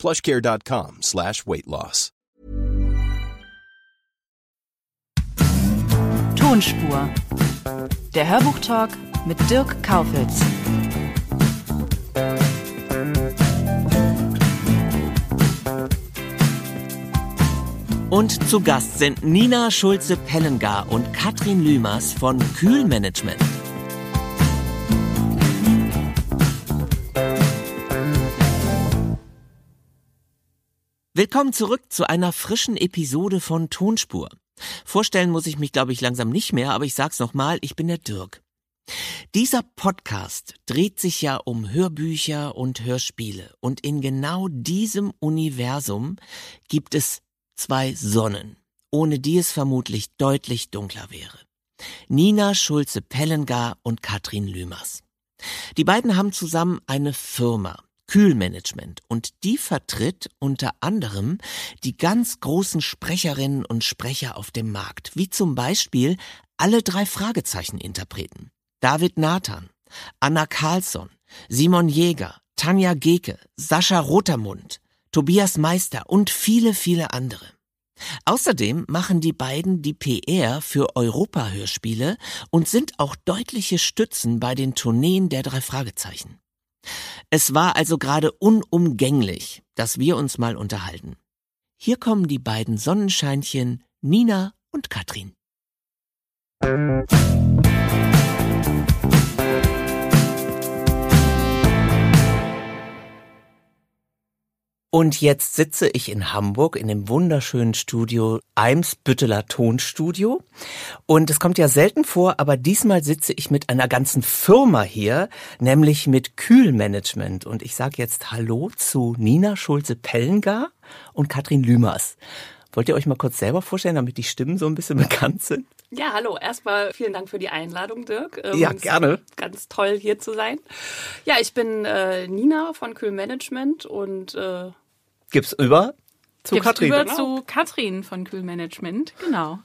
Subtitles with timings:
[0.00, 2.10] plushcare.com slash weight loss.
[6.36, 7.08] Tonspur.
[8.14, 8.90] Der Hörbuchtalk
[9.26, 10.40] mit Dirk Kaufitz.
[18.10, 23.38] Und zu Gast sind Nina Schulze-Pellengar und Katrin Lümers von Kühlmanagement.
[31.12, 34.28] Willkommen zurück zu einer frischen Episode von Tonspur.
[34.84, 37.88] Vorstellen muss ich mich, glaube ich, langsam nicht mehr, aber ich sag's nochmal, ich bin
[37.88, 38.44] der Dirk.
[39.34, 46.14] Dieser Podcast dreht sich ja um Hörbücher und Hörspiele und in genau diesem Universum
[46.68, 47.22] gibt es
[47.56, 48.56] zwei Sonnen,
[48.92, 51.40] ohne die es vermutlich deutlich dunkler wäre.
[52.06, 55.02] Nina Schulze-Pellengar und Katrin Lümers.
[55.76, 61.38] Die beiden haben zusammen eine Firma, Kühlmanagement und die vertritt unter anderem
[61.84, 66.16] die ganz großen Sprecherinnen und Sprecher auf dem Markt, wie zum Beispiel
[66.56, 68.50] alle drei Fragezeichen-Interpreten.
[68.80, 69.70] David Nathan,
[70.18, 71.10] Anna Carlsson,
[71.48, 74.80] Simon Jäger, Tanja Geke, Sascha Rotermund,
[75.12, 77.46] Tobias Meister und viele, viele andere.
[78.24, 82.16] Außerdem machen die beiden die PR für Europa-Hörspiele
[82.50, 86.40] und sind auch deutliche Stützen bei den Tourneen der drei Fragezeichen.
[87.30, 91.16] Es war also gerade unumgänglich, dass wir uns mal unterhalten.
[91.76, 95.32] Hier kommen die beiden Sonnenscheinchen Nina und Katrin.
[104.92, 110.42] Und jetzt sitze ich in Hamburg in dem wunderschönen Studio Eimsbütteler Tonstudio.
[111.06, 115.28] Und es kommt ja selten vor, aber diesmal sitze ich mit einer ganzen Firma hier,
[115.60, 117.46] nämlich mit Kühlmanagement.
[117.46, 120.72] Und ich sage jetzt Hallo zu Nina Schulze-Pellengar
[121.12, 122.16] und Katrin Lümers.
[122.72, 125.66] Wollt ihr euch mal kurz selber vorstellen, damit die Stimmen so ein bisschen bekannt sind?
[125.90, 126.38] Ja, hallo.
[126.40, 128.40] Erstmal vielen Dank für die Einladung, Dirk.
[128.44, 129.20] Ähm, ja, gerne.
[129.36, 130.58] Ganz toll, hier zu sein.
[131.24, 134.70] Ja, ich bin äh, Nina von Kühlmanagement und äh,
[135.30, 135.94] gibt's über
[136.44, 136.88] zu gibt's Katrin.
[136.88, 137.16] Über genau.
[137.16, 139.58] zu Katrin von Kühlmanagement, genau.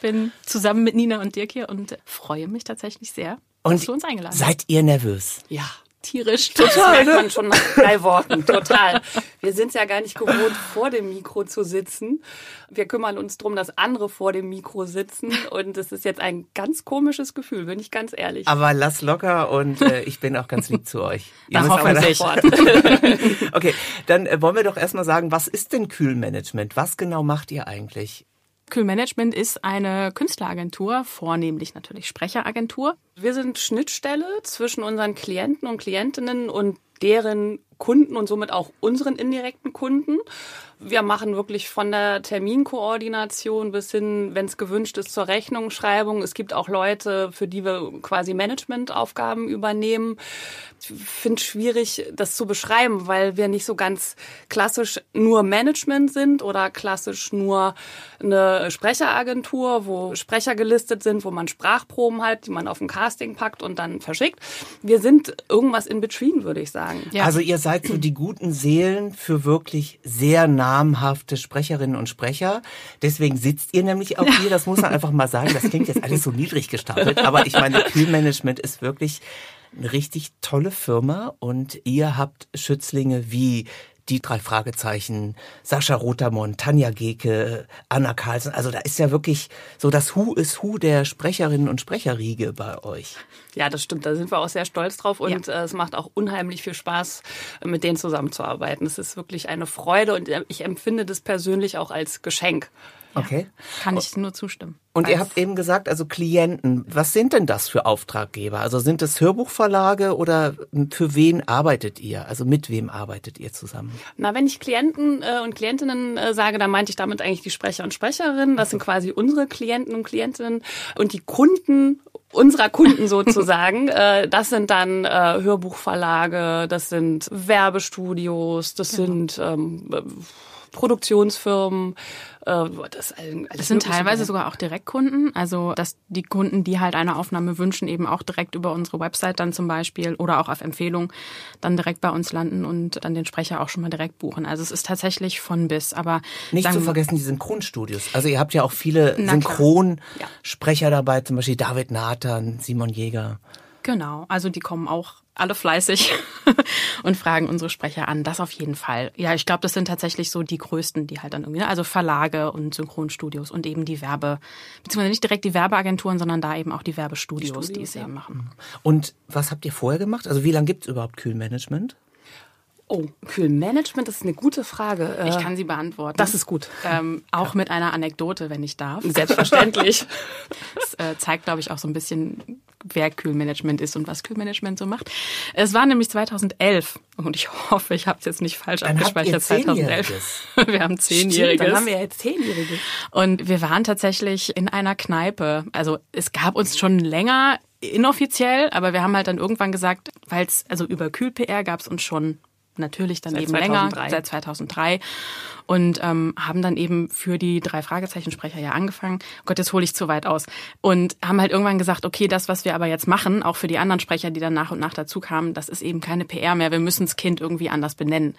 [0.00, 3.92] Bin zusammen mit Nina und Dirk hier und freue mich tatsächlich sehr, und dass du
[3.92, 4.38] uns eingeladen hast.
[4.38, 5.40] Seid ihr nervös?
[5.48, 5.68] Ja
[6.02, 6.52] tierisch.
[6.54, 6.68] Total.
[6.68, 8.44] Das merkt man schon nach drei Worten.
[8.44, 9.00] Total.
[9.40, 12.22] Wir sind es ja gar nicht gewohnt, vor dem Mikro zu sitzen.
[12.68, 15.32] Wir kümmern uns darum, dass andere vor dem Mikro sitzen.
[15.50, 18.48] Und es ist jetzt ein ganz komisches Gefühl, bin ich ganz ehrlich.
[18.48, 21.32] Aber lass locker und äh, ich bin auch ganz lieb zu euch.
[21.48, 22.20] Ihr hoffentlich.
[23.52, 23.74] okay,
[24.06, 26.76] dann äh, wollen wir doch erstmal sagen, was ist denn Kühlmanagement?
[26.76, 28.26] Was genau macht ihr eigentlich?
[28.72, 32.96] Kühlmanagement ist eine Künstleragentur, vornehmlich natürlich Sprecheragentur.
[33.16, 39.16] Wir sind Schnittstelle zwischen unseren Klienten und Klientinnen und deren Kunden und somit auch unseren
[39.16, 40.16] indirekten Kunden.
[40.84, 46.22] Wir machen wirklich von der Terminkoordination bis hin, wenn es gewünscht ist, zur Rechnungsschreibung.
[46.22, 50.16] Es gibt auch Leute, für die wir quasi Managementaufgaben übernehmen.
[50.80, 54.16] Ich finde es schwierig, das zu beschreiben, weil wir nicht so ganz
[54.48, 57.74] klassisch nur Management sind oder klassisch nur
[58.20, 63.36] eine Sprecheragentur, wo Sprecher gelistet sind, wo man Sprachproben hat, die man auf ein Casting
[63.36, 64.40] packt und dann verschickt.
[64.82, 67.08] Wir sind irgendwas in between, würde ich sagen.
[67.12, 67.24] Ja.
[67.24, 72.62] Also ihr seid so die guten Seelen für wirklich sehr namhafte Sprecherinnen und Sprecher.
[73.02, 74.48] Deswegen sitzt ihr nämlich auch hier.
[74.48, 75.50] Das muss man einfach mal sagen.
[75.52, 77.18] Das klingt jetzt alles so niedrig gestapelt.
[77.18, 79.20] Aber ich meine, Kühlmanagement ist wirklich
[79.76, 83.66] eine richtig tolle Firma und ihr habt Schützlinge wie
[84.08, 88.52] die drei Fragezeichen, Sascha Rotermund, Tanja Geke, Anna Carlsen.
[88.52, 92.82] Also da ist ja wirklich so das Who is Who der Sprecherinnen und Sprecherriege bei
[92.82, 93.16] euch.
[93.54, 94.06] Ja, das stimmt.
[94.06, 95.60] Da sind wir auch sehr stolz drauf und ja.
[95.60, 97.22] Äh, es macht auch unheimlich viel Spaß,
[97.64, 98.86] mit denen zusammenzuarbeiten.
[98.86, 102.70] Es ist wirklich eine Freude und ich empfinde das persönlich auch als Geschenk.
[103.14, 103.46] Okay.
[103.82, 104.78] Kann ich nur zustimmen.
[104.94, 108.60] Und ihr habt eben gesagt, also Klienten, was sind denn das für Auftraggeber?
[108.60, 110.54] Also sind es Hörbuchverlage oder
[110.90, 112.28] für wen arbeitet ihr?
[112.28, 113.92] Also mit wem arbeitet ihr zusammen?
[114.18, 117.50] Na, wenn ich Klienten äh, und Klientinnen äh, sage, dann meinte ich damit eigentlich die
[117.50, 118.56] Sprecher und Sprecherinnen.
[118.56, 120.62] Das sind quasi unsere Klienten und Klientinnen.
[120.98, 122.00] Und die Kunden
[122.30, 123.88] unserer Kunden sozusagen.
[123.88, 129.06] äh, das sind dann Hörbuchverlage, das sind Werbestudios, das genau.
[129.06, 129.88] sind ähm,
[130.72, 131.94] Produktionsfirmen.
[132.46, 133.14] Äh, das,
[133.54, 135.34] das sind teilweise sogar auch Direktkunden.
[135.34, 139.38] Also dass die Kunden, die halt eine Aufnahme wünschen, eben auch direkt über unsere Website
[139.38, 141.12] dann zum Beispiel oder auch auf Empfehlung
[141.60, 144.46] dann direkt bei uns landen und dann den Sprecher auch schon mal direkt buchen.
[144.46, 145.92] Also es ist tatsächlich von bis.
[145.92, 146.20] Aber
[146.50, 148.14] nicht sagen, zu vergessen die Synchronstudios.
[148.14, 150.90] Also ihr habt ja auch viele Synchronsprecher ja.
[150.90, 153.38] dabei, zum Beispiel David Nathan, Simon Jäger.
[153.82, 156.12] Genau, also die kommen auch alle fleißig
[157.02, 158.22] und fragen unsere Sprecher an.
[158.22, 159.12] Das auf jeden Fall.
[159.16, 161.84] Ja, ich glaube, das sind tatsächlich so die größten, die halt dann irgendwie, ne, also
[161.84, 164.40] Verlage und Synchronstudios und eben die Werbe,
[164.82, 168.02] beziehungsweise nicht direkt die Werbeagenturen, sondern da eben auch die Werbestudios, die, die es ja.
[168.02, 168.50] eben machen.
[168.82, 170.28] Und was habt ihr vorher gemacht?
[170.28, 171.96] Also wie lange gibt es überhaupt Kühlmanagement?
[172.94, 175.16] Oh, Kühlmanagement, das ist eine gute Frage.
[175.26, 176.18] Ich kann sie beantworten.
[176.18, 176.68] Das ist gut.
[176.84, 177.56] Ähm, auch ja.
[177.56, 179.02] mit einer Anekdote, wenn ich darf.
[179.02, 180.04] Selbstverständlich.
[180.74, 184.78] das äh, zeigt, glaube ich, auch so ein bisschen, wer Kühlmanagement ist und was Kühlmanagement
[184.78, 185.10] so macht.
[185.54, 189.42] Es war nämlich 2011 und ich hoffe, ich habe es jetzt nicht falsch dann abgespeichert.
[189.42, 190.48] 2011.
[190.66, 191.54] wir haben zehnjähriges.
[191.54, 192.78] Stimmt, dann haben wir jetzt zehnjähriges.
[193.10, 195.64] Und wir waren tatsächlich in einer Kneipe.
[195.72, 200.44] Also es gab uns schon länger inoffiziell, aber wir haben halt dann irgendwann gesagt, weil
[200.44, 202.38] es also über Kühl-PR gab es uns schon
[202.76, 204.00] natürlich dann seit eben 2003.
[204.00, 205.00] länger, seit 2003
[205.66, 209.18] und ähm, haben dann eben für die drei Fragezeichensprecher ja angefangen.
[209.40, 210.46] Oh Gott, jetzt hole ich zu weit aus.
[210.80, 213.78] Und haben halt irgendwann gesagt, okay, das, was wir aber jetzt machen, auch für die
[213.78, 216.70] anderen Sprecher, die dann nach und nach dazu kamen, das ist eben keine PR mehr.
[216.70, 218.34] Wir müssen das Kind irgendwie anders benennen.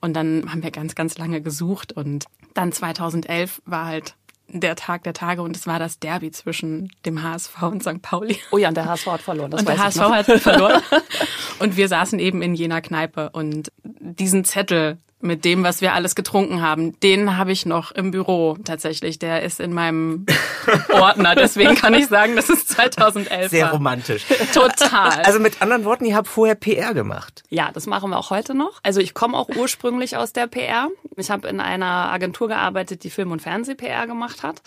[0.00, 4.14] Und dann haben wir ganz, ganz lange gesucht und dann 2011 war halt
[4.48, 8.02] der Tag der Tage und es war das Derby zwischen dem HSV und St.
[8.02, 8.38] Pauli.
[8.50, 9.50] Oh ja, und der HSV hat verloren.
[9.50, 10.82] Das und der HSV hat verloren.
[11.58, 16.14] und wir saßen eben in jener Kneipe und diesen Zettel mit dem, was wir alles
[16.14, 16.98] getrunken haben.
[17.00, 19.18] Den habe ich noch im Büro tatsächlich.
[19.18, 20.26] Der ist in meinem
[20.92, 21.34] Ordner.
[21.34, 23.50] Deswegen kann ich sagen, das ist 2011.
[23.50, 24.24] Sehr romantisch.
[24.54, 25.22] Total.
[25.24, 27.42] Also mit anderen Worten, ihr habt vorher PR gemacht.
[27.48, 28.78] Ja, das machen wir auch heute noch.
[28.84, 30.88] Also ich komme auch ursprünglich aus der PR.
[31.16, 34.62] Ich habe in einer Agentur gearbeitet, die Film- und Fernseh-PR gemacht hat.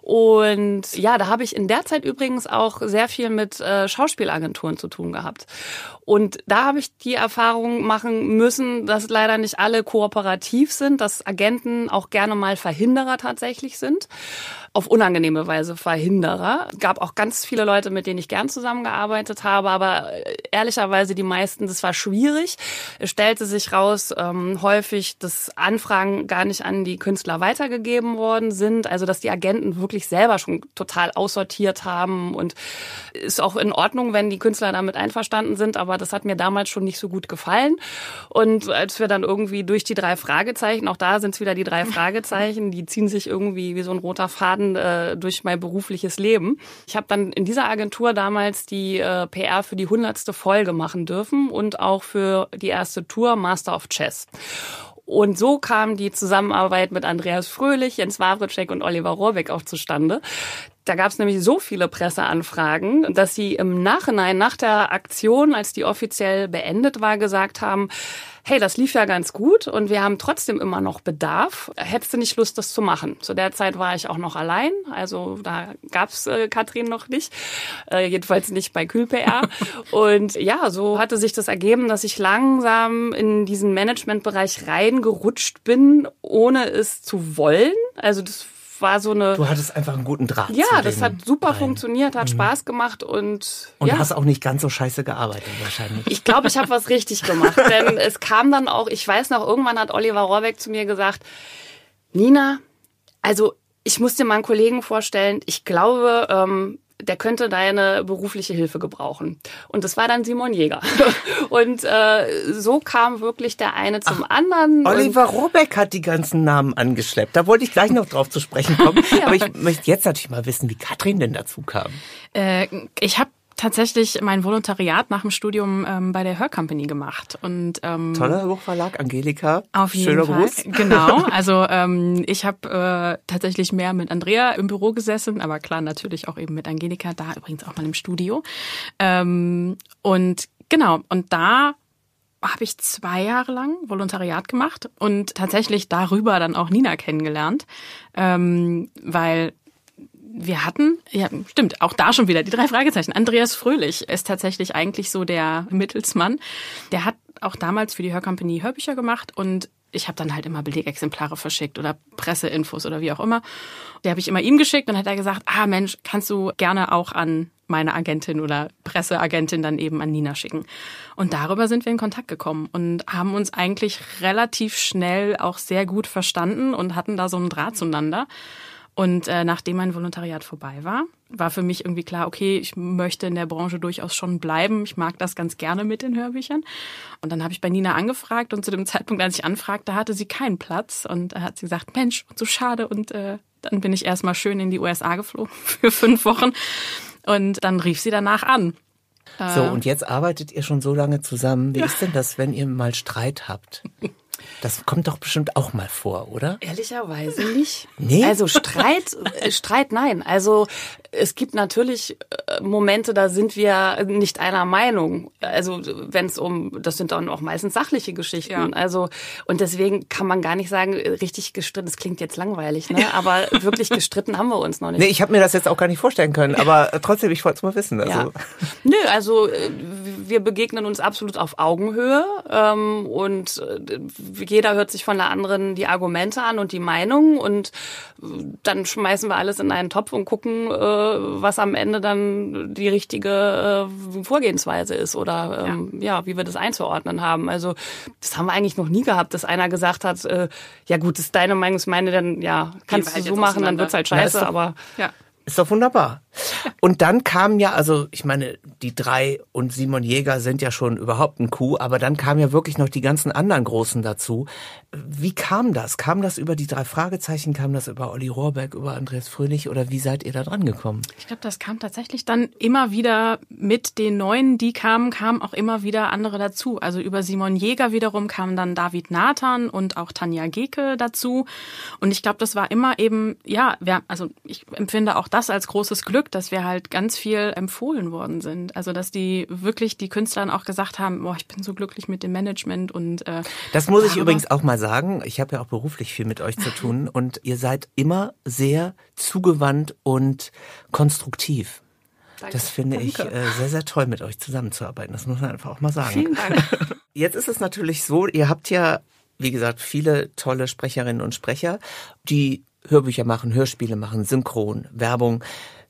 [0.00, 4.76] Und ja, da habe ich in der Zeit übrigens auch sehr viel mit äh, Schauspielagenturen
[4.76, 5.46] zu tun gehabt.
[6.04, 11.26] Und da habe ich die Erfahrung machen müssen, dass leider nicht alle kooperativ sind, dass
[11.26, 14.08] Agenten auch gerne mal Verhinderer tatsächlich sind
[14.74, 16.68] auf unangenehme Weise Verhinderer.
[16.78, 21.22] Gab auch ganz viele Leute, mit denen ich gern zusammengearbeitet habe, aber äh, ehrlicherweise die
[21.22, 22.56] meisten, das war schwierig.
[22.98, 28.50] Es stellte sich raus, ähm, häufig, dass Anfragen gar nicht an die Künstler weitergegeben worden
[28.50, 32.54] sind, also dass die Agenten wirklich selber schon total aussortiert haben und
[33.12, 36.70] ist auch in Ordnung, wenn die Künstler damit einverstanden sind, aber das hat mir damals
[36.70, 37.76] schon nicht so gut gefallen.
[38.30, 41.64] Und als wir dann irgendwie durch die drei Fragezeichen, auch da sind es wieder die
[41.64, 45.60] drei Fragezeichen, die ziehen sich irgendwie wie so ein roter Faden Faden äh, durch mein
[45.60, 46.58] berufliches Leben.
[46.86, 51.06] Ich habe dann in dieser Agentur damals die äh, PR für die hundertste Folge machen
[51.06, 54.26] dürfen und auch für die erste Tour Master of Chess.
[55.04, 60.22] Und so kam die Zusammenarbeit mit Andreas Fröhlich, Jens Wawritschek und Oliver Rohrbeck auch zustande.
[60.84, 65.72] Da gab es nämlich so viele Presseanfragen, dass sie im Nachhinein nach der Aktion, als
[65.72, 67.88] die offiziell beendet war, gesagt haben,
[68.44, 71.70] hey, das lief ja ganz gut und wir haben trotzdem immer noch Bedarf.
[71.76, 73.16] Hättest du nicht Lust, das zu machen?
[73.20, 77.32] Zu der Zeit war ich auch noch allein, also da gab's äh, Katrin noch nicht,
[77.90, 79.42] äh, jedenfalls nicht bei KühlPR.
[79.92, 86.08] und ja, so hatte sich das ergeben, dass ich langsam in diesen Managementbereich reingerutscht bin,
[86.20, 87.72] ohne es zu wollen.
[87.94, 88.46] Also das
[88.82, 89.36] war so eine.
[89.36, 90.50] Du hattest einfach einen guten Draht.
[90.50, 91.56] Ja, das hat super rein.
[91.56, 92.34] funktioniert, hat mhm.
[92.34, 93.72] Spaß gemacht und.
[93.78, 93.98] Und ja.
[93.98, 96.06] hast auch nicht ganz so scheiße gearbeitet wahrscheinlich.
[96.08, 98.88] Ich glaube, ich habe was richtig gemacht, denn es kam dann auch.
[98.88, 101.22] Ich weiß noch, irgendwann hat Oliver Rohrbeck zu mir gesagt:
[102.12, 102.58] Nina,
[103.22, 103.54] also
[103.84, 105.40] ich muss dir mal einen Kollegen vorstellen.
[105.46, 109.40] Ich glaube, ähm, der könnte deine berufliche Hilfe gebrauchen.
[109.68, 110.80] Und das war dann Simon Jäger.
[111.50, 114.86] Und äh, so kam wirklich der eine zum Ach, anderen.
[114.86, 117.36] Oliver Robeck hat die ganzen Namen angeschleppt.
[117.36, 119.04] Da wollte ich gleich noch drauf zu sprechen kommen.
[119.10, 119.26] ja.
[119.26, 121.90] Aber ich möchte jetzt natürlich mal wissen, wie Katrin denn dazu kam.
[122.32, 122.68] Äh,
[123.00, 123.30] ich habe
[123.62, 127.38] tatsächlich mein Volontariat nach dem Studium ähm, bei der Hör Company gemacht.
[127.42, 129.62] Und, ähm, Toller Buchverlag, Angelika.
[129.72, 130.40] Auf jeden Schöner Fall.
[130.40, 130.64] Gruß.
[130.72, 131.22] Genau.
[131.32, 136.26] Also ähm, ich habe äh, tatsächlich mehr mit Andrea im Büro gesessen, aber klar natürlich
[136.26, 138.42] auch eben mit Angelika, da übrigens auch mal im Studio.
[138.98, 141.74] Ähm, und genau, und da
[142.42, 147.66] habe ich zwei Jahre lang Volontariat gemacht und tatsächlich darüber dann auch Nina kennengelernt,
[148.14, 149.52] ähm, weil
[150.34, 153.12] wir hatten, ja, stimmt, auch da schon wieder die drei Fragezeichen.
[153.12, 156.38] Andreas Fröhlich ist tatsächlich eigentlich so der Mittelsmann.
[156.90, 160.62] Der hat auch damals für die Hörcompany Hörbücher gemacht und ich habe dann halt immer
[160.62, 163.42] Belegexemplare verschickt oder Presseinfos oder wie auch immer.
[164.04, 166.92] Die habe ich immer ihm geschickt und hat er gesagt, ah Mensch, kannst du gerne
[166.92, 170.64] auch an meine Agentin oder Presseagentin dann eben an Nina schicken.
[171.16, 175.86] Und darüber sind wir in Kontakt gekommen und haben uns eigentlich relativ schnell auch sehr
[175.86, 178.26] gut verstanden und hatten da so einen Draht zueinander.
[178.94, 183.26] Und äh, nachdem mein Volontariat vorbei war, war für mich irgendwie klar, okay, ich möchte
[183.26, 184.84] in der Branche durchaus schon bleiben.
[184.84, 186.62] Ich mag das ganz gerne mit den Hörbüchern.
[187.22, 190.12] Und dann habe ich bei Nina angefragt und zu dem Zeitpunkt, als ich anfragte, hatte
[190.12, 191.06] sie keinen Platz.
[191.08, 192.86] Und da hat sie gesagt, Mensch, so schade.
[192.86, 196.52] Und äh, dann bin ich erstmal schön in die USA geflogen für fünf Wochen.
[197.24, 198.74] Und dann rief sie danach an.
[199.54, 201.74] So, und jetzt arbeitet ihr schon so lange zusammen.
[201.74, 201.86] Wie ja.
[201.86, 203.82] ist denn das, wenn ihr mal Streit habt?
[204.60, 206.58] Das kommt doch bestimmt auch mal vor, oder?
[206.60, 207.88] Ehrlicherweise nicht.
[207.98, 208.24] Nee?
[208.24, 210.22] Also Streit, äh, Streit nein.
[210.22, 210.66] Also
[211.10, 215.30] es gibt natürlich äh, Momente, da sind wir nicht einer Meinung.
[215.40, 218.52] Also wenn es um, das sind dann auch meistens sachliche Geschichten.
[218.52, 218.68] Ja.
[218.72, 219.08] Also
[219.46, 221.86] und deswegen kann man gar nicht sagen, äh, richtig gestritten.
[221.86, 223.12] Das klingt jetzt langweilig, ne?
[223.14, 225.00] Aber wirklich gestritten haben wir uns noch nicht.
[225.00, 226.54] Nee, ich habe mir das jetzt auch gar nicht vorstellen können.
[226.54, 228.00] Aber trotzdem, ich wollte es mal wissen.
[228.00, 228.12] Also.
[228.12, 228.30] Ja.
[228.84, 229.48] Nö, also
[230.26, 233.62] wir begegnen uns absolut auf Augenhöhe ähm, und
[234.46, 237.72] jeder hört sich von der anderen die Argumente an und die Meinung und
[238.62, 242.88] dann schmeißen wir alles in einen Topf und gucken, äh, was am Ende dann die
[242.88, 246.18] richtige äh, Vorgehensweise ist oder ähm, ja.
[246.18, 246.26] ja.
[246.26, 247.48] wie wir das einzuordnen haben.
[247.48, 247.74] Also
[248.20, 250.48] das haben wir eigentlich noch nie gehabt, dass einer gesagt hat, äh,
[250.86, 253.64] ja gut, das ist deine Meinung, ist meine, dann ja, kannst du halt so machen,
[253.64, 255.10] dann wird's halt scheiße, doch, aber ja.
[255.44, 256.22] Ist doch wunderbar.
[256.80, 260.96] Und dann kam ja, also ich meine, die drei und Simon Jäger sind ja schon
[260.96, 264.46] überhaupt ein Coup, aber dann kamen ja wirklich noch die ganzen anderen Großen dazu.
[264.92, 265.96] Wie kam das?
[265.96, 267.54] Kam das über die drei Fragezeichen?
[267.54, 271.02] Kam das über Olli Rohrbeck, über Andreas Fröhlich oder wie seid ihr da dran gekommen?
[271.18, 275.52] Ich glaube, das kam tatsächlich dann immer wieder mit den Neuen, die kamen, kamen auch
[275.52, 276.78] immer wieder andere dazu.
[276.80, 281.46] Also über Simon Jäger wiederum kam dann David Nathan und auch Tanja Geke dazu.
[282.00, 283.76] Und ich glaube, das war immer eben, ja,
[284.08, 288.40] also ich empfinde auch das als großes Glück, dass wir halt ganz viel empfohlen worden
[288.40, 288.76] sind.
[288.76, 292.22] Also dass die wirklich die Künstler auch gesagt haben, boah, ich bin so glücklich mit
[292.22, 295.22] dem Management und äh, das muss ich übrigens auch mal sagen.
[295.24, 298.94] Ich habe ja auch beruflich viel mit euch zu tun und ihr seid immer sehr
[299.14, 300.52] zugewandt und
[300.90, 301.82] konstruktiv.
[302.40, 302.52] Danke.
[302.52, 303.08] Das finde Danke.
[303.08, 305.12] ich äh, sehr, sehr toll, mit euch zusammenzuarbeiten.
[305.12, 306.12] Das muss man einfach auch mal sagen.
[306.12, 306.96] Vielen Dank.
[307.14, 309.00] Jetzt ist es natürlich so, ihr habt ja,
[309.38, 311.78] wie gesagt, viele tolle Sprecherinnen und Sprecher,
[312.24, 315.42] die Hörbücher machen, Hörspiele machen, Synchron, Werbung.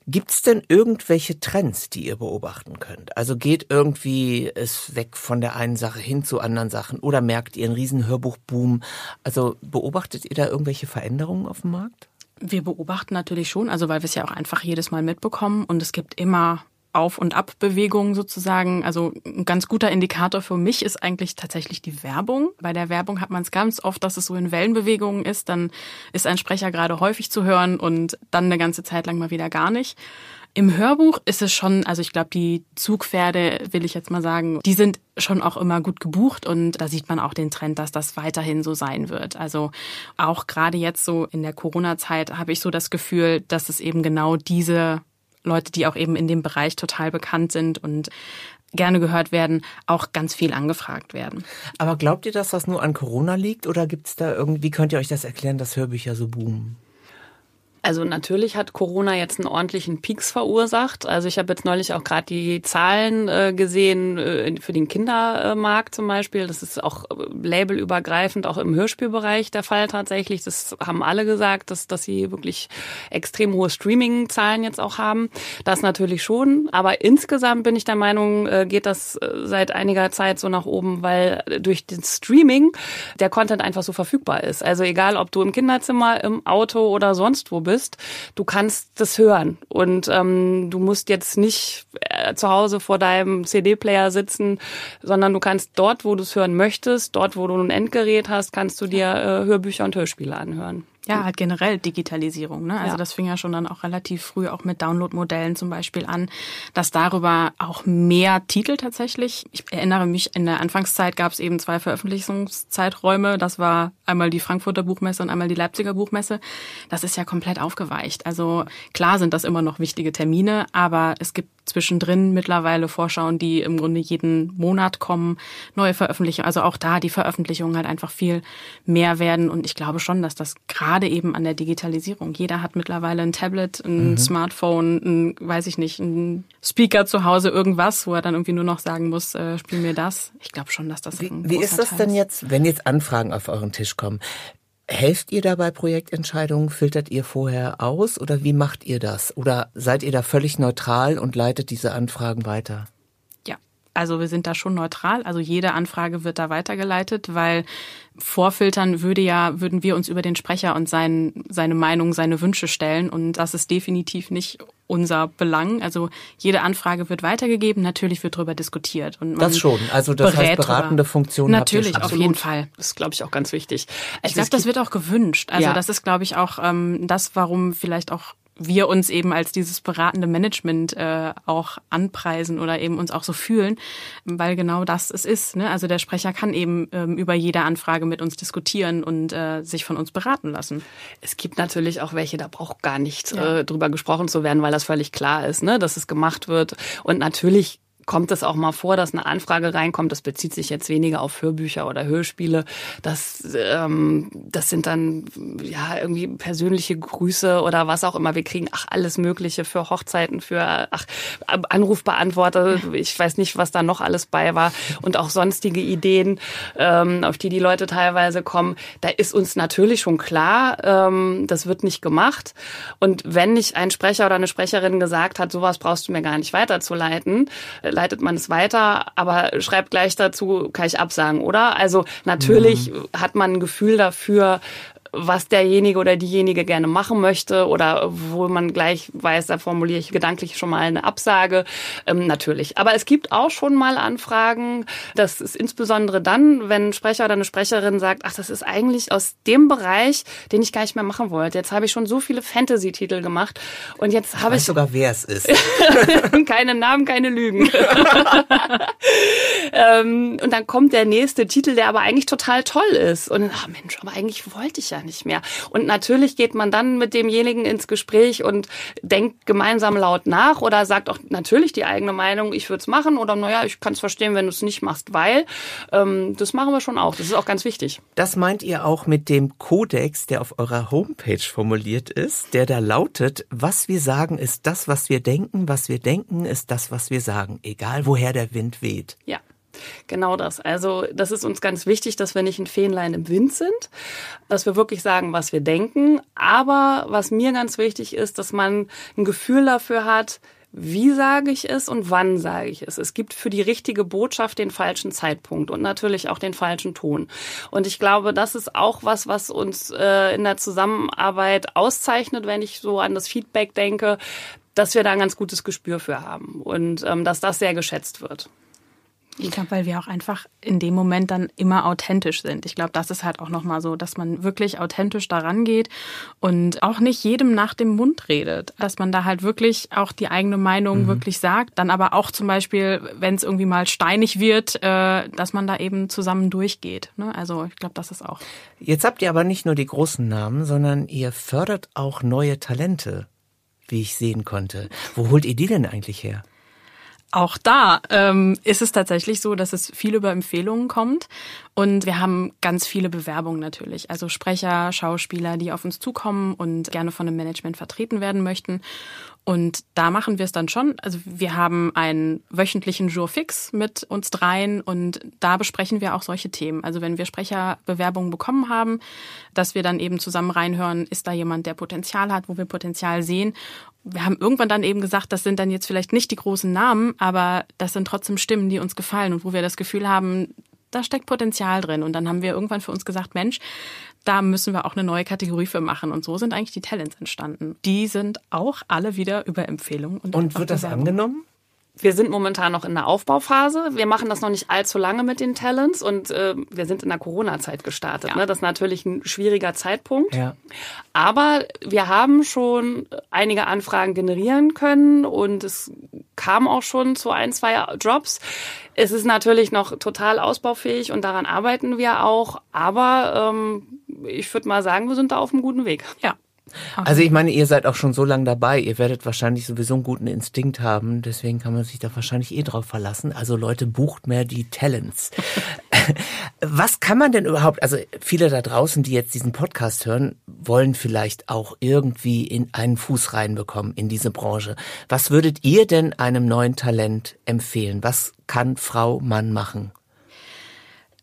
[0.05, 3.15] Gibt's denn irgendwelche Trends, die ihr beobachten könnt?
[3.15, 7.55] Also geht irgendwie es weg von der einen Sache hin zu anderen Sachen oder merkt
[7.55, 8.81] ihr einen riesen Hörbuchboom?
[9.23, 12.09] Also beobachtet ihr da irgendwelche Veränderungen auf dem Markt?
[12.39, 15.81] Wir beobachten natürlich schon, also weil wir es ja auch einfach jedes Mal mitbekommen und
[15.81, 18.85] es gibt immer auf- und Abbewegung sozusagen.
[18.85, 22.51] Also ein ganz guter Indikator für mich ist eigentlich tatsächlich die Werbung.
[22.61, 25.49] Bei der Werbung hat man es ganz oft, dass es so in Wellenbewegungen ist.
[25.49, 25.71] Dann
[26.13, 29.49] ist ein Sprecher gerade häufig zu hören und dann eine ganze Zeit lang mal wieder
[29.49, 29.97] gar nicht.
[30.55, 34.59] Im Hörbuch ist es schon, also ich glaube, die Zugpferde, will ich jetzt mal sagen,
[34.63, 37.91] die sind schon auch immer gut gebucht und da sieht man auch den Trend, dass
[37.91, 39.35] das weiterhin so sein wird.
[39.35, 39.71] Also
[40.15, 44.03] auch gerade jetzt so in der Corona-Zeit habe ich so das Gefühl, dass es eben
[44.03, 45.01] genau diese
[45.43, 48.09] Leute, die auch eben in dem Bereich total bekannt sind und
[48.73, 51.43] gerne gehört werden, auch ganz viel angefragt werden.
[51.77, 54.93] Aber glaubt ihr, dass das nur an Corona liegt oder gibt es da irgendwie, könnt
[54.93, 56.77] ihr euch das erklären, dass Hörbücher so boomen?
[57.85, 61.05] Also natürlich hat Corona jetzt einen ordentlichen Peaks verursacht.
[61.05, 65.93] Also ich habe jetzt neulich auch gerade die Zahlen äh, gesehen äh, für den Kindermarkt
[65.93, 66.47] zum Beispiel.
[66.47, 70.45] Das ist auch äh, labelübergreifend, auch im Hörspielbereich der Fall tatsächlich.
[70.45, 72.69] Das haben alle gesagt, dass, dass sie wirklich
[73.09, 75.29] extrem hohe Streaming-Zahlen jetzt auch haben.
[75.65, 76.69] Das natürlich schon.
[76.71, 80.65] Aber insgesamt bin ich der Meinung, äh, geht das äh, seit einiger Zeit so nach
[80.65, 82.71] oben, weil durch den Streaming
[83.19, 84.63] der Content einfach so verfügbar ist.
[84.63, 87.97] Also egal, ob du im Kinderzimmer, im Auto oder sonst wo bist, bist,
[88.35, 93.45] du kannst das hören und ähm, du musst jetzt nicht äh, zu Hause vor deinem
[93.45, 94.59] CD-Player sitzen,
[95.01, 98.53] sondern du kannst dort, wo du es hören möchtest, dort, wo du ein Endgerät hast,
[98.53, 100.85] kannst du dir äh, Hörbücher und Hörspiele anhören.
[101.05, 102.65] Ja, halt generell Digitalisierung.
[102.65, 102.79] Ne?
[102.79, 102.97] Also ja.
[102.97, 106.29] das fing ja schon dann auch relativ früh auch mit Downloadmodellen zum Beispiel an,
[106.73, 109.45] dass darüber auch mehr Titel tatsächlich.
[109.51, 113.37] Ich erinnere mich, in der Anfangszeit gab es eben zwei Veröffentlichungszeiträume.
[113.37, 116.39] Das war einmal die Frankfurter Buchmesse und einmal die Leipziger Buchmesse.
[116.87, 118.25] Das ist ja komplett aufgeweicht.
[118.25, 123.61] Also klar sind das immer noch wichtige Termine, aber es gibt zwischendrin mittlerweile Vorschauen, die
[123.61, 125.37] im Grunde jeden Monat kommen,
[125.75, 126.45] neue Veröffentlichungen.
[126.45, 128.41] Also auch da die Veröffentlichungen halt einfach viel
[128.85, 129.49] mehr werden.
[129.49, 133.31] Und ich glaube schon, dass das gerade eben an der Digitalisierung, jeder hat mittlerweile ein
[133.31, 134.17] Tablet, ein mhm.
[134.17, 138.63] Smartphone, ein, weiß ich nicht, ein Speaker zu Hause, irgendwas, wo er dann irgendwie nur
[138.63, 140.33] noch sagen muss, äh, spiel mir das.
[140.39, 143.47] Ich glaube schon, dass das Wie, wie ist das denn jetzt, wenn jetzt Anfragen auf
[143.47, 144.19] euren Tisch kommen?
[144.93, 146.69] Helft ihr dabei Projektentscheidungen?
[146.69, 149.35] Filtert ihr vorher aus oder wie macht ihr das?
[149.35, 152.85] Oder seid ihr da völlig neutral und leitet diese Anfragen weiter?
[153.93, 155.23] Also wir sind da schon neutral.
[155.23, 157.63] Also jede Anfrage wird da weitergeleitet, weil
[158.17, 162.67] vorfiltern würde ja, würden wir uns über den Sprecher und sein, seine Meinung, seine Wünsche
[162.67, 163.09] stellen.
[163.09, 165.81] Und das ist definitiv nicht unser Belang.
[165.81, 167.83] Also jede Anfrage wird weitergegeben.
[167.83, 169.19] Natürlich wird darüber diskutiert.
[169.21, 169.79] Und das schon.
[169.91, 171.51] Also das heißt beratende Funktion.
[171.51, 172.67] Natürlich, auf jeden Fall.
[172.77, 173.87] Das ist, glaube ich, auch ganz wichtig.
[173.87, 175.51] Ich also glaube, das wird auch gewünscht.
[175.51, 175.73] Also ja.
[175.73, 178.35] das ist, glaube ich, auch ähm, das, warum vielleicht auch
[178.67, 183.33] wir uns eben als dieses beratende Management äh, auch anpreisen oder eben uns auch so
[183.33, 183.77] fühlen,
[184.25, 185.55] weil genau das es ist.
[185.55, 185.69] Ne?
[185.69, 189.85] Also der Sprecher kann eben ähm, über jede Anfrage mit uns diskutieren und äh, sich
[189.85, 190.83] von uns beraten lassen.
[191.21, 193.59] Es gibt natürlich auch welche, da braucht gar nicht ja.
[193.59, 195.79] äh, drüber gesprochen zu werden, weil das völlig klar ist, ne?
[195.79, 196.75] dass es gemacht wird.
[197.03, 200.11] Und natürlich kommt es auch mal vor, dass eine Anfrage reinkommt.
[200.11, 202.65] Das bezieht sich jetzt weniger auf Hörbücher oder Hörspiele.
[203.01, 205.25] Das, ähm, das sind dann
[205.61, 208.35] ja irgendwie persönliche Grüße oder was auch immer.
[208.35, 211.05] Wir kriegen ach alles Mögliche für Hochzeiten, für ach
[211.47, 212.93] Anrufbeantworter.
[212.93, 216.39] Ich weiß nicht, was da noch alles bei war und auch sonstige Ideen,
[216.77, 218.75] ähm, auf die die Leute teilweise kommen.
[219.01, 222.53] Da ist uns natürlich schon klar, ähm, das wird nicht gemacht.
[222.99, 226.37] Und wenn nicht ein Sprecher oder eine Sprecherin gesagt hat, sowas brauchst du mir gar
[226.37, 227.49] nicht weiterzuleiten
[227.93, 231.77] leitet man es weiter, aber schreibt gleich dazu, kann ich absagen, oder?
[231.77, 233.07] Also natürlich mhm.
[233.15, 234.59] hat man ein Gefühl dafür,
[235.13, 240.09] was derjenige oder diejenige gerne machen möchte oder wo man gleich weiß, da formuliere ich
[240.09, 241.65] gedanklich schon mal eine Absage.
[242.07, 242.79] Ähm, natürlich.
[242.79, 244.85] Aber es gibt auch schon mal Anfragen.
[245.15, 249.11] Das ist insbesondere dann, wenn ein Sprecher oder eine Sprecherin sagt, ach, das ist eigentlich
[249.11, 251.59] aus dem Bereich, den ich gar nicht mehr machen wollte.
[251.59, 253.59] Jetzt habe ich schon so viele Fantasy-Titel gemacht
[253.99, 254.61] und jetzt habe ich...
[254.61, 255.47] Weiß sogar, wer es ist.
[256.47, 257.69] keine Namen, keine Lügen.
[259.73, 263.29] ähm, und dann kommt der nächste Titel, der aber eigentlich total toll ist.
[263.29, 265.41] Und ach Mensch, aber eigentlich wollte ich ja nicht mehr.
[265.69, 268.67] Und natürlich geht man dann mit demjenigen ins Gespräch und
[269.01, 273.17] denkt gemeinsam laut nach oder sagt auch natürlich die eigene Meinung, ich würde es machen
[273.17, 275.45] oder naja, ich kann es verstehen, wenn du es nicht machst, weil
[275.91, 277.15] ähm, das machen wir schon auch.
[277.15, 278.01] Das ist auch ganz wichtig.
[278.15, 282.79] Das meint ihr auch mit dem Kodex, der auf eurer Homepage formuliert ist, der da
[282.79, 287.09] lautet, was wir sagen ist das, was wir denken, was wir denken ist das, was
[287.09, 289.17] wir sagen, egal woher der Wind weht.
[289.25, 289.39] Ja.
[290.07, 290.59] Genau das.
[290.59, 293.89] Also das ist uns ganz wichtig, dass wir nicht ein Fähnlein im Wind sind,
[294.49, 296.21] dass wir wirklich sagen, was wir denken.
[296.35, 300.39] Aber was mir ganz wichtig ist, dass man ein Gefühl dafür hat,
[300.75, 302.97] wie sage ich es und wann sage ich es.
[302.97, 307.27] Es gibt für die richtige Botschaft den falschen Zeitpunkt und natürlich auch den falschen Ton.
[307.69, 312.63] Und ich glaube, das ist auch was, was uns äh, in der Zusammenarbeit auszeichnet, wenn
[312.63, 314.17] ich so an das Feedback denke,
[314.73, 318.21] dass wir da ein ganz gutes Gespür für haben und ähm, dass das sehr geschätzt
[318.21, 318.49] wird.
[319.39, 322.65] Ich glaube, weil wir auch einfach in dem Moment dann immer authentisch sind.
[322.65, 325.89] Ich glaube, das ist halt auch nochmal so, dass man wirklich authentisch daran geht
[326.39, 328.73] und auch nicht jedem nach dem Mund redet.
[328.77, 331.07] Dass man da halt wirklich auch die eigene Meinung mhm.
[331.07, 331.79] wirklich sagt.
[331.79, 335.77] Dann aber auch zum Beispiel, wenn es irgendwie mal steinig wird, äh, dass man da
[335.77, 337.11] eben zusammen durchgeht.
[337.17, 337.33] Ne?
[337.33, 338.39] Also ich glaube, das ist auch.
[338.79, 343.27] Jetzt habt ihr aber nicht nur die großen Namen, sondern ihr fördert auch neue Talente,
[343.87, 344.89] wie ich sehen konnte.
[345.15, 346.43] Wo holt ihr die denn eigentlich her?
[347.33, 351.27] Auch da ähm, ist es tatsächlich so, dass es viel über Empfehlungen kommt.
[351.73, 354.11] Und wir haben ganz viele Bewerbungen natürlich.
[354.11, 358.81] Also Sprecher, Schauspieler, die auf uns zukommen und gerne von einem Management vertreten werden möchten.
[359.45, 360.95] Und da machen wir es dann schon.
[361.01, 366.21] Also wir haben einen wöchentlichen Jour fix mit uns dreien und da besprechen wir auch
[366.21, 366.83] solche Themen.
[366.83, 368.99] Also wenn wir Sprecherbewerbungen bekommen haben,
[369.53, 373.23] dass wir dann eben zusammen reinhören, ist da jemand, der Potenzial hat, wo wir Potenzial
[373.23, 373.53] sehen.
[374.03, 377.15] Wir haben irgendwann dann eben gesagt, das sind dann jetzt vielleicht nicht die großen Namen,
[377.19, 380.53] aber das sind trotzdem Stimmen, die uns gefallen und wo wir das Gefühl haben,
[380.91, 382.03] da steckt Potenzial drin.
[382.03, 383.59] Und dann haben wir irgendwann für uns gesagt, Mensch,
[384.23, 386.11] da müssen wir auch eine neue Kategorie für machen.
[386.11, 387.75] Und so sind eigentlich die Talents entstanden.
[387.85, 390.19] Die sind auch alle wieder über Empfehlungen.
[390.19, 391.45] Und, und wird das angenommen?
[391.95, 393.91] Wir sind momentan noch in der Aufbauphase.
[393.91, 397.09] Wir machen das noch nicht allzu lange mit den Talents und äh, wir sind in
[397.09, 398.31] der Corona-Zeit gestartet.
[398.31, 398.35] Ja.
[398.35, 398.45] Ne?
[398.47, 400.33] Das ist natürlich ein schwieriger Zeitpunkt.
[400.33, 400.55] Ja.
[401.13, 405.91] Aber wir haben schon einige Anfragen generieren können und es
[406.35, 408.39] kam auch schon zu ein, zwei Drops.
[408.95, 412.59] Es ist natürlich noch total ausbaufähig und daran arbeiten wir auch.
[412.71, 416.03] Aber ähm, ich würde mal sagen, wir sind da auf einem guten Weg.
[416.21, 416.33] Ja.
[416.95, 420.03] Also ich meine, ihr seid auch schon so lange dabei, ihr werdet wahrscheinlich sowieso einen
[420.03, 423.31] guten Instinkt haben, deswegen kann man sich da wahrscheinlich eh drauf verlassen.
[423.33, 425.31] Also Leute, bucht mehr die Talents.
[426.61, 430.95] Was kann man denn überhaupt, also viele da draußen, die jetzt diesen Podcast hören, wollen
[430.95, 434.75] vielleicht auch irgendwie in einen Fuß reinbekommen in diese Branche.
[435.09, 438.03] Was würdet ihr denn einem neuen Talent empfehlen?
[438.03, 439.91] Was kann Frau, Mann machen?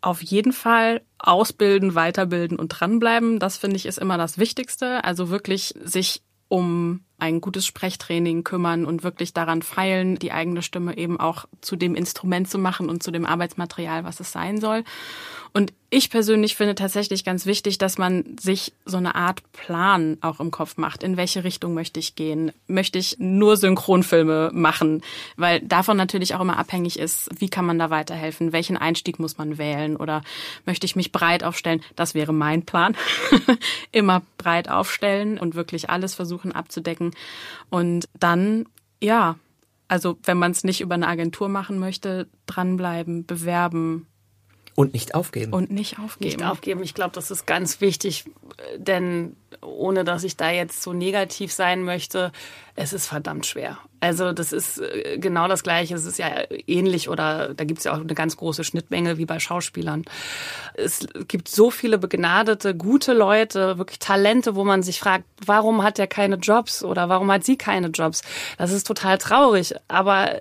[0.02, 3.38] Auf jeden Fall ausbilden, weiterbilden und dranbleiben.
[3.38, 5.04] Das finde ich ist immer das Wichtigste.
[5.04, 10.96] Also wirklich sich um ein gutes Sprechtraining kümmern und wirklich daran feilen, die eigene Stimme
[10.96, 14.84] eben auch zu dem Instrument zu machen und zu dem Arbeitsmaterial, was es sein soll.
[15.52, 20.38] Und ich persönlich finde tatsächlich ganz wichtig, dass man sich so eine Art Plan auch
[20.38, 21.02] im Kopf macht.
[21.02, 22.52] In welche Richtung möchte ich gehen?
[22.68, 25.02] Möchte ich nur Synchronfilme machen?
[25.36, 28.52] Weil davon natürlich auch immer abhängig ist, wie kann man da weiterhelfen?
[28.52, 29.96] Welchen Einstieg muss man wählen?
[29.96, 30.22] Oder
[30.64, 31.82] möchte ich mich breit aufstellen?
[31.96, 32.96] Das wäre mein Plan.
[33.90, 37.09] immer breit aufstellen und wirklich alles versuchen abzudecken.
[37.68, 38.66] Und dann,
[39.02, 39.36] ja,
[39.88, 44.06] also wenn man es nicht über eine Agentur machen möchte, dranbleiben, bewerben,
[44.74, 45.52] und nicht aufgeben.
[45.52, 46.36] Und nicht aufgeben.
[46.36, 46.82] Nicht aufgeben.
[46.82, 48.24] Ich glaube, das ist ganz wichtig,
[48.76, 52.32] denn ohne dass ich da jetzt so negativ sein möchte,
[52.76, 53.78] es ist verdammt schwer.
[54.00, 55.94] Also das ist äh, genau das Gleiche.
[55.94, 56.30] Es ist ja
[56.66, 60.04] ähnlich oder da gibt es ja auch eine ganz große Schnittmenge wie bei Schauspielern.
[60.74, 65.98] Es gibt so viele begnadete, gute Leute, wirklich Talente, wo man sich fragt, warum hat
[65.98, 68.22] er keine Jobs oder warum hat sie keine Jobs?
[68.56, 69.74] Das ist total traurig.
[69.88, 70.40] Aber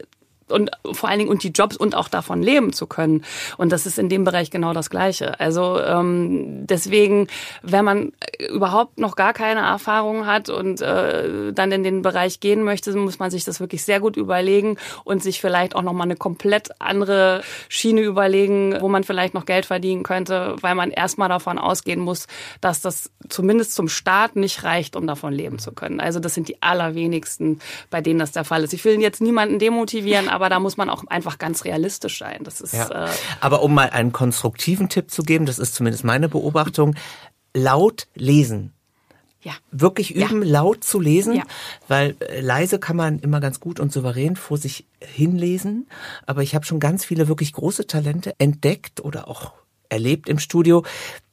[0.51, 3.23] und vor allen Dingen und die Jobs und auch davon leben zu können.
[3.57, 5.39] Und das ist in dem Bereich genau das Gleiche.
[5.39, 7.27] Also ähm, deswegen,
[7.61, 12.63] wenn man überhaupt noch gar keine Erfahrung hat und äh, dann in den Bereich gehen
[12.63, 16.03] möchte, muss man sich das wirklich sehr gut überlegen und sich vielleicht auch noch mal
[16.03, 21.27] eine komplett andere Schiene überlegen, wo man vielleicht noch Geld verdienen könnte, weil man erstmal
[21.27, 22.27] davon ausgehen muss,
[22.61, 25.99] dass das zumindest zum Start nicht reicht, um davon leben zu können.
[25.99, 28.73] Also das sind die allerwenigsten, bei denen das der Fall ist.
[28.73, 32.39] Ich will jetzt niemanden demotivieren, aber da muss man auch einfach ganz realistisch sein.
[32.43, 32.73] Das ist.
[32.73, 33.07] Ja.
[33.07, 33.09] Äh
[33.41, 36.95] aber um mal einen konstruktiven Tipp zu geben, das ist zumindest meine Beobachtung:
[37.53, 38.73] laut lesen.
[39.41, 39.53] Ja.
[39.71, 40.49] Wirklich üben, ja.
[40.49, 41.43] laut zu lesen, ja.
[41.87, 45.87] weil äh, leise kann man immer ganz gut und souverän vor sich hinlesen.
[46.25, 49.53] Aber ich habe schon ganz viele wirklich große Talente entdeckt oder auch
[49.87, 50.83] erlebt im Studio,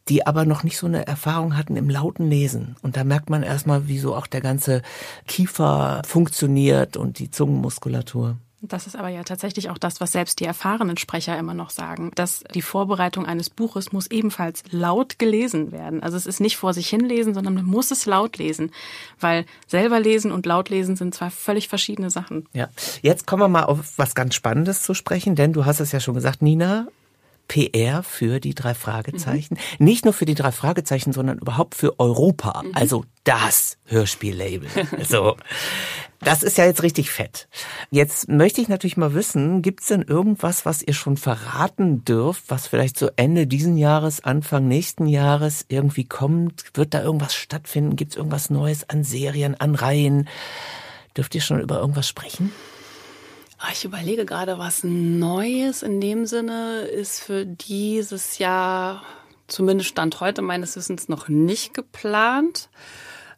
[0.08, 2.76] die aber noch nicht so eine Erfahrung hatten im lauten Lesen.
[2.80, 4.82] Und da merkt man erstmal, wie so auch der ganze
[5.26, 8.36] Kiefer funktioniert und die Zungenmuskulatur.
[8.62, 12.10] Das ist aber ja tatsächlich auch das, was selbst die erfahrenen Sprecher immer noch sagen,
[12.14, 16.02] dass die Vorbereitung eines Buches muss ebenfalls laut gelesen werden.
[16.02, 18.72] Also es ist nicht vor sich hinlesen, sondern man muss es laut lesen,
[19.20, 22.48] weil selber lesen und laut lesen sind zwei völlig verschiedene Sachen.
[22.54, 22.68] Ja,
[23.02, 26.00] jetzt kommen wir mal auf was ganz Spannendes zu sprechen, denn du hast es ja
[26.00, 26.88] schon gesagt, Nina,
[27.48, 29.58] PR für die drei Fragezeichen.
[29.78, 29.84] Mhm.
[29.84, 32.62] Nicht nur für die drei Fragezeichen, sondern überhaupt für Europa.
[32.62, 32.70] Mhm.
[32.74, 34.68] Also das Hörspiellabel.
[35.08, 35.36] so.
[36.20, 37.46] Das ist ja jetzt richtig fett.
[37.90, 42.44] Jetzt möchte ich natürlich mal wissen, gibt es denn irgendwas, was ihr schon verraten dürft,
[42.48, 46.64] was vielleicht so Ende diesen Jahres, Anfang nächsten Jahres irgendwie kommt?
[46.74, 47.96] Wird da irgendwas stattfinden?
[47.96, 50.28] Gibt es irgendwas Neues an Serien, an Reihen?
[51.16, 52.52] Dürft ihr schon über irgendwas sprechen?
[53.58, 59.02] Ah, ich überlege gerade, was Neues in dem Sinne ist für dieses Jahr,
[59.46, 62.68] zumindest Stand heute meines Wissens, noch nicht geplant.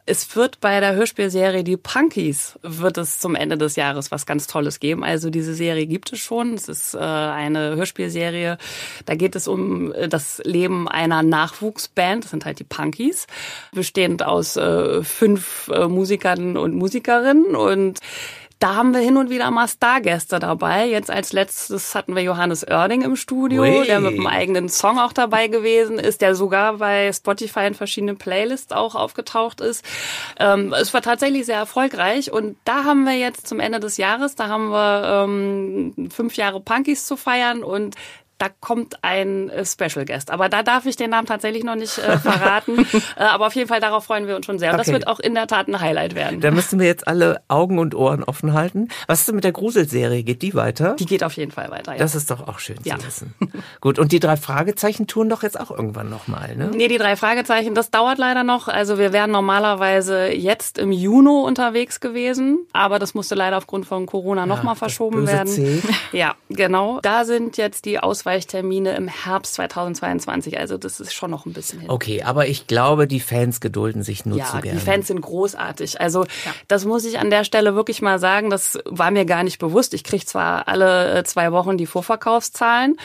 [0.07, 4.49] Es wird bei der Hörspielserie Die Punkies wird es zum Ende des Jahres was ganz
[4.49, 5.05] Tolles geben.
[5.05, 6.55] Also diese Serie gibt es schon.
[6.55, 8.59] Es ist äh, eine Hörspielserie.
[9.05, 12.25] Da geht es um äh, das Leben einer Nachwuchsband.
[12.25, 13.29] Das sind halt die Punkies,
[13.73, 18.01] bestehend aus äh, fünf Musikern und Musikerinnen und
[18.59, 20.87] da haben wir hin und wieder mal Stargäste dabei.
[20.87, 23.87] Jetzt als letztes hatten wir Johannes Oerding im Studio, Ui.
[23.87, 28.19] der mit einem eigenen Song auch dabei gewesen ist, der sogar bei Spotify in verschiedenen
[28.19, 29.85] Playlists auch aufgetaucht ist.
[30.41, 34.35] Ähm, es war tatsächlich sehr erfolgreich und da haben wir jetzt zum Ende des Jahres,
[34.35, 37.95] da haben wir ähm, fünf Jahre Punkies zu feiern und
[38.39, 40.31] da kommt ein äh, Special Guest.
[40.31, 42.79] Aber da darf ich den Namen tatsächlich noch nicht äh, verraten.
[43.17, 44.71] äh, aber auf jeden Fall darauf freuen wir uns schon sehr.
[44.71, 44.85] Und okay.
[44.85, 46.41] das wird auch in der Tat ein Highlight werden.
[46.41, 48.89] Da müssen wir jetzt alle Augen und Ohren offen halten.
[49.09, 50.23] Was ist denn mit der Gruselserie?
[50.23, 50.95] Geht die weiter?
[50.95, 51.99] Die geht auf jeden Fall weiter, ja.
[51.99, 52.97] Das ist doch auch schön ja.
[52.99, 53.35] zu wissen.
[53.81, 56.71] Gut, und die drei Fragezeichen touren doch jetzt auch irgendwann nochmal, ne?
[56.73, 58.69] Nee, die drei Fragezeichen, das dauert leider noch.
[58.69, 64.07] Also wir wären normalerweise jetzt im Juni unterwegs gewesen, aber das musste leider aufgrund von
[64.07, 65.49] Corona ja, nochmal verschoben werden.
[65.49, 65.83] C.
[66.13, 67.01] Ja, genau.
[67.03, 70.59] Da sind jetzt die Auswahl Ausweichtermine im Herbst 2022.
[70.59, 71.89] Also das ist schon noch ein bisschen hin.
[71.89, 74.79] Okay, aber ich glaube, die Fans gedulden sich nur ja, zu gerne.
[74.79, 76.01] Die Fans sind großartig.
[76.01, 76.53] Also ja.
[76.69, 78.51] das muss ich an der Stelle wirklich mal sagen.
[78.51, 79.95] Das war mir gar nicht bewusst.
[79.95, 82.97] Ich kriege zwar alle äh, zwei Wochen die Vorverkaufszahlen.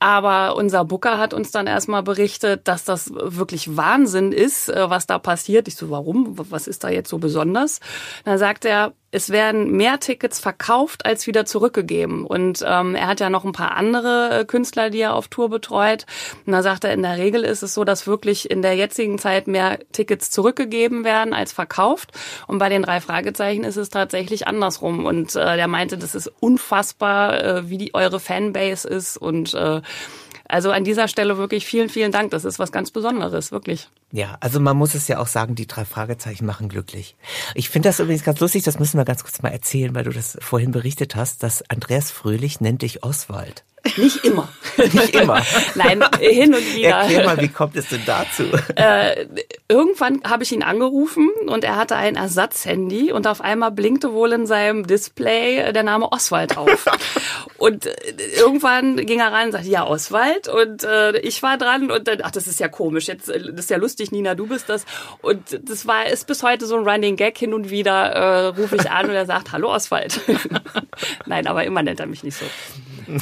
[0.00, 5.06] Aber unser Booker hat uns dann erstmal berichtet, dass das wirklich Wahnsinn ist, äh, was
[5.06, 5.66] da passiert.
[5.66, 6.34] Ich so, warum?
[6.50, 7.80] Was ist da jetzt so besonders?
[8.24, 12.26] Dann sagt er, es werden mehr Tickets verkauft als wieder zurückgegeben.
[12.26, 15.48] Und ähm, er hat ja noch ein paar andere äh, Künstler, die er auf Tour
[15.48, 16.04] betreut.
[16.44, 19.18] Und da sagt er, in der Regel ist es so, dass wirklich in der jetzigen
[19.18, 22.12] Zeit mehr Tickets zurückgegeben werden als verkauft.
[22.46, 25.06] Und bei den drei Fragezeichen ist es tatsächlich andersrum.
[25.06, 29.80] Und äh, der meinte, das ist unfassbar, äh, wie die eure Fanbase ist und äh,
[30.50, 32.30] Also an dieser Stelle wirklich vielen, vielen Dank.
[32.30, 33.88] Das ist was ganz Besonderes, wirklich.
[34.10, 37.14] Ja, also man muss es ja auch sagen, die drei Fragezeichen machen glücklich.
[37.54, 40.10] Ich finde das übrigens ganz lustig, das müssen wir ganz kurz mal erzählen, weil du
[40.10, 43.64] das vorhin berichtet hast, dass Andreas Fröhlich nennt dich Oswald.
[43.96, 44.48] Nicht immer.
[44.76, 45.42] Nicht immer.
[45.74, 46.88] Nein, hin und wieder.
[46.88, 48.44] Erklär mal, wie kommt es denn dazu?
[48.74, 49.26] Äh,
[49.68, 54.32] irgendwann habe ich ihn angerufen und er hatte ein Ersatzhandy und auf einmal blinkte wohl
[54.32, 56.86] in seinem Display der Name Oswald auf.
[57.58, 57.92] und äh,
[58.36, 60.48] irgendwann ging er rein und sagte, ja, Oswald.
[60.48, 63.06] Und äh, ich war dran und dann, ach, das ist ja komisch.
[63.06, 64.84] Jetzt, äh, das ist ja lustig, Nina, du bist das.
[65.22, 67.36] Und das war, ist bis heute so ein Running Gag.
[67.38, 70.20] Hin und wieder äh, rufe ich an und er sagt, hallo Oswald.
[71.26, 72.46] Nein, aber immer nennt er mich nicht so.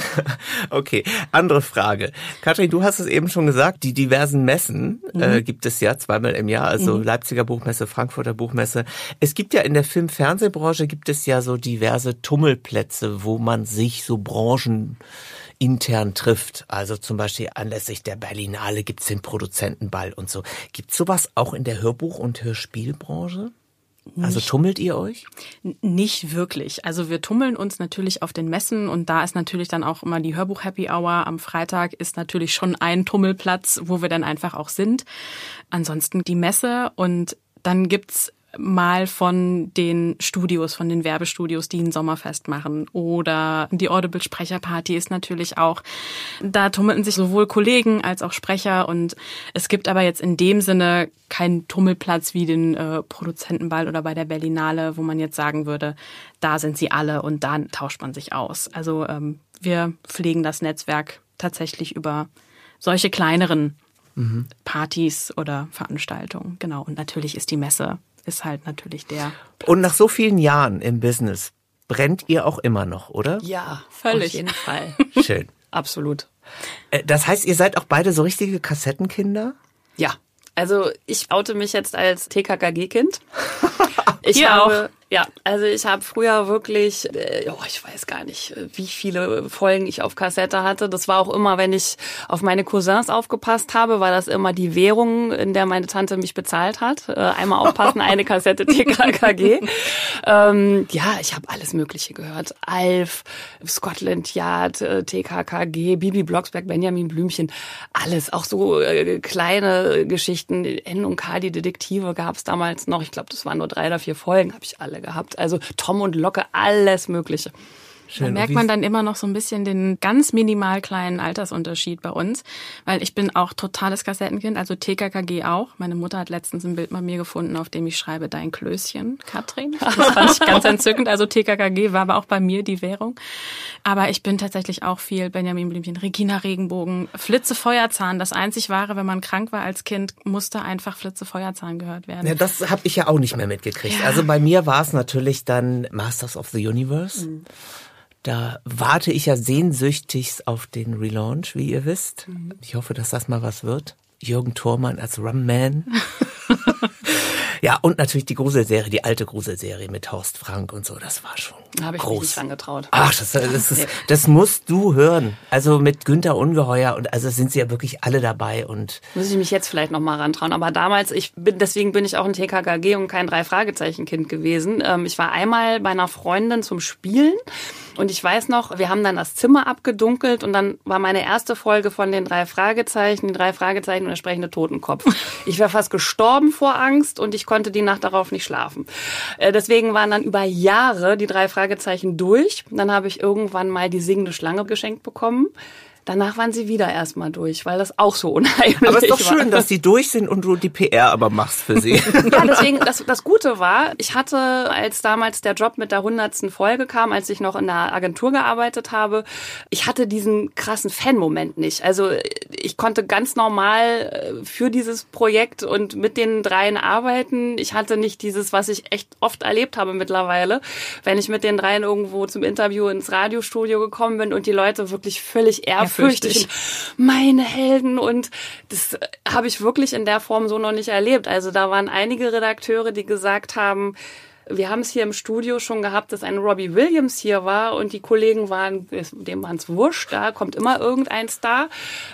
[0.70, 2.12] Okay, andere Frage.
[2.40, 5.22] Katrin, du hast es eben schon gesagt, die diversen Messen mhm.
[5.22, 7.04] äh, gibt es ja zweimal im Jahr, also mhm.
[7.04, 8.84] Leipziger Buchmesse, Frankfurter Buchmesse.
[9.20, 14.04] Es gibt ja in der Film-Fernsehbranche gibt es ja so diverse Tummelplätze, wo man sich
[14.04, 14.96] so Branchen
[15.58, 16.64] intern trifft.
[16.68, 20.42] Also zum Beispiel anlässlich der Berlinale gibt's den Produzentenball und so.
[20.72, 23.52] Gibt's sowas auch in der Hörbuch- und Hörspielbranche?
[24.20, 25.26] Also tummelt ihr euch?
[25.82, 26.84] Nicht wirklich.
[26.84, 30.20] Also wir tummeln uns natürlich auf den Messen und da ist natürlich dann auch immer
[30.20, 34.54] die Hörbuch Happy Hour am Freitag ist natürlich schon ein Tummelplatz, wo wir dann einfach
[34.54, 35.04] auch sind.
[35.70, 41.92] Ansonsten die Messe und dann gibt's mal von den Studios, von den Werbestudios, die ein
[41.92, 42.86] Sommerfest machen.
[42.92, 45.82] Oder die Audible Sprecherparty ist natürlich auch,
[46.42, 49.16] da tummeln sich sowohl Kollegen als auch Sprecher und
[49.54, 54.14] es gibt aber jetzt in dem Sinne keinen Tummelplatz wie den äh, Produzentenball oder bei
[54.14, 55.96] der Berlinale, wo man jetzt sagen würde,
[56.40, 58.68] da sind sie alle und da tauscht man sich aus.
[58.68, 62.28] Also ähm, wir pflegen das Netzwerk tatsächlich über
[62.78, 63.76] solche kleineren
[64.14, 64.46] mhm.
[64.64, 66.56] Partys oder Veranstaltungen.
[66.58, 66.82] Genau.
[66.82, 69.32] Und natürlich ist die Messe ist halt natürlich der.
[69.58, 69.68] Platz.
[69.68, 71.52] Und nach so vielen Jahren im Business
[71.88, 73.38] brennt ihr auch immer noch, oder?
[73.42, 74.28] Ja, völlig.
[74.28, 74.94] Auf jeden Fall.
[75.22, 75.48] Schön.
[75.70, 76.28] Absolut.
[76.90, 79.54] Äh, das heißt, ihr seid auch beide so richtige Kassettenkinder?
[79.96, 80.14] Ja.
[80.54, 83.20] Also ich oute mich jetzt als TKKG-Kind.
[84.28, 84.95] Ich Hier habe, auch.
[85.08, 89.48] Ja, also ich habe früher wirklich, äh, oh, ich weiß gar nicht, äh, wie viele
[89.48, 90.88] Folgen ich auf Kassette hatte.
[90.88, 91.94] Das war auch immer, wenn ich
[92.26, 96.34] auf meine Cousins aufgepasst habe, war das immer die Währung, in der meine Tante mich
[96.34, 97.08] bezahlt hat.
[97.08, 99.60] Äh, einmal aufpassen, eine Kassette TKKG.
[100.26, 102.56] ähm, ja, ich habe alles Mögliche gehört.
[102.62, 103.22] Alf,
[103.64, 107.52] Scotland Yard, äh, TKKG, Bibi Blocksberg, Benjamin Blümchen,
[107.92, 108.32] alles.
[108.32, 113.02] Auch so äh, kleine Geschichten, N und K, die Detektive gab es damals noch.
[113.02, 115.38] Ich glaube, das waren nur drei oder vier Folgen, habe ich alle alle gehabt.
[115.38, 117.50] Also Tom und Locke, alles Mögliche.
[118.08, 118.26] Schön.
[118.26, 122.10] Da merkt man dann immer noch so ein bisschen den ganz minimal kleinen Altersunterschied bei
[122.10, 122.44] uns,
[122.84, 125.68] weil ich bin auch totales Kassettenkind, also TKKG auch.
[125.78, 129.18] Meine Mutter hat letztens ein Bild bei mir gefunden, auf dem ich schreibe Dein Klößchen,
[129.26, 129.76] Katrin.
[129.80, 131.08] Das fand ich ganz entzückend.
[131.08, 133.18] Also TKKG war aber auch bei mir die Währung.
[133.82, 138.18] Aber ich bin tatsächlich auch viel Benjamin Blümchen, Regina Regenbogen, Flitze Feuerzahn.
[138.18, 142.26] Das einzig wahre, wenn man krank war als Kind, musste einfach Flitze Feuerzahn gehört werden.
[142.26, 144.00] Ja, das habe ich ja auch nicht mehr mitgekriegt.
[144.00, 144.06] Ja.
[144.06, 147.26] Also bei mir war es natürlich dann Masters of the Universe.
[147.26, 147.44] Mhm.
[148.26, 152.26] Da warte ich ja sehnsüchtig auf den Relaunch, wie ihr wisst.
[152.26, 152.54] Mhm.
[152.60, 153.94] Ich hoffe, dass das mal was wird.
[154.20, 155.86] Jürgen Thormann als Rumman.
[157.62, 161.36] Ja, und natürlich die Gruselserie, die alte Gruselserie mit Horst Frank und so, das war
[161.36, 162.12] schon Habe ich groß.
[162.12, 162.88] mich nicht dran getraut.
[162.90, 165.36] Ach, das, das, ist, das musst du hören.
[165.50, 169.36] Also mit Günther Ungeheuer und also sind sie ja wirklich alle dabei und muss ich
[169.36, 170.52] mich jetzt vielleicht noch mal rantrauen.
[170.52, 174.28] Aber damals, ich bin deswegen bin ich auch ein TKKG und kein drei Fragezeichen Kind
[174.28, 174.82] gewesen.
[174.84, 177.34] Ähm, ich war einmal bei einer Freundin zum Spielen
[177.96, 181.56] und ich weiß noch, wir haben dann das Zimmer abgedunkelt und dann war meine erste
[181.56, 185.04] Folge von den drei Fragezeichen, die drei Fragezeichen und der sprechende Totenkopf.
[185.46, 188.86] Ich wäre fast gestorben vor Angst und ich konnte die Nacht darauf nicht schlafen.
[189.38, 191.65] Äh, deswegen waren dann über Jahre die drei Fragezeichen
[192.16, 192.64] durch.
[192.70, 195.48] Dann habe ich irgendwann mal die singende Schlange geschenkt bekommen.
[196.06, 198.90] Danach waren sie wieder erstmal durch, weil das auch so unheimlich war.
[198.90, 201.62] Aber es ist doch schön, dass sie durch sind und du die PR aber machst
[201.62, 201.94] für sie.
[202.32, 206.50] ja, deswegen, das, das Gute war, ich hatte, als damals der Job mit der hundertsten
[206.50, 209.24] Folge kam, als ich noch in der Agentur gearbeitet habe,
[209.68, 211.82] ich hatte diesen krassen Fan-Moment nicht.
[211.82, 212.10] Also
[212.50, 217.58] ich konnte ganz normal äh, für dieses Projekt und mit den dreien arbeiten.
[217.58, 220.60] Ich hatte nicht dieses, was ich echt oft erlebt habe mittlerweile,
[221.04, 224.90] wenn ich mit den dreien irgendwo zum Interview ins Radiostudio gekommen bin und die Leute
[224.90, 226.48] wirklich völlig ehrfürchtig fürchtig.
[226.96, 228.30] Meine Helden und
[228.68, 231.28] das habe ich wirklich in der Form so noch nicht erlebt.
[231.28, 233.94] Also da waren einige Redakteure, die gesagt haben,
[234.48, 237.92] wir haben es hier im Studio schon gehabt, dass ein Robbie Williams hier war und
[237.92, 241.68] die Kollegen waren, dem waren es wurscht, da kommt immer irgendein Star.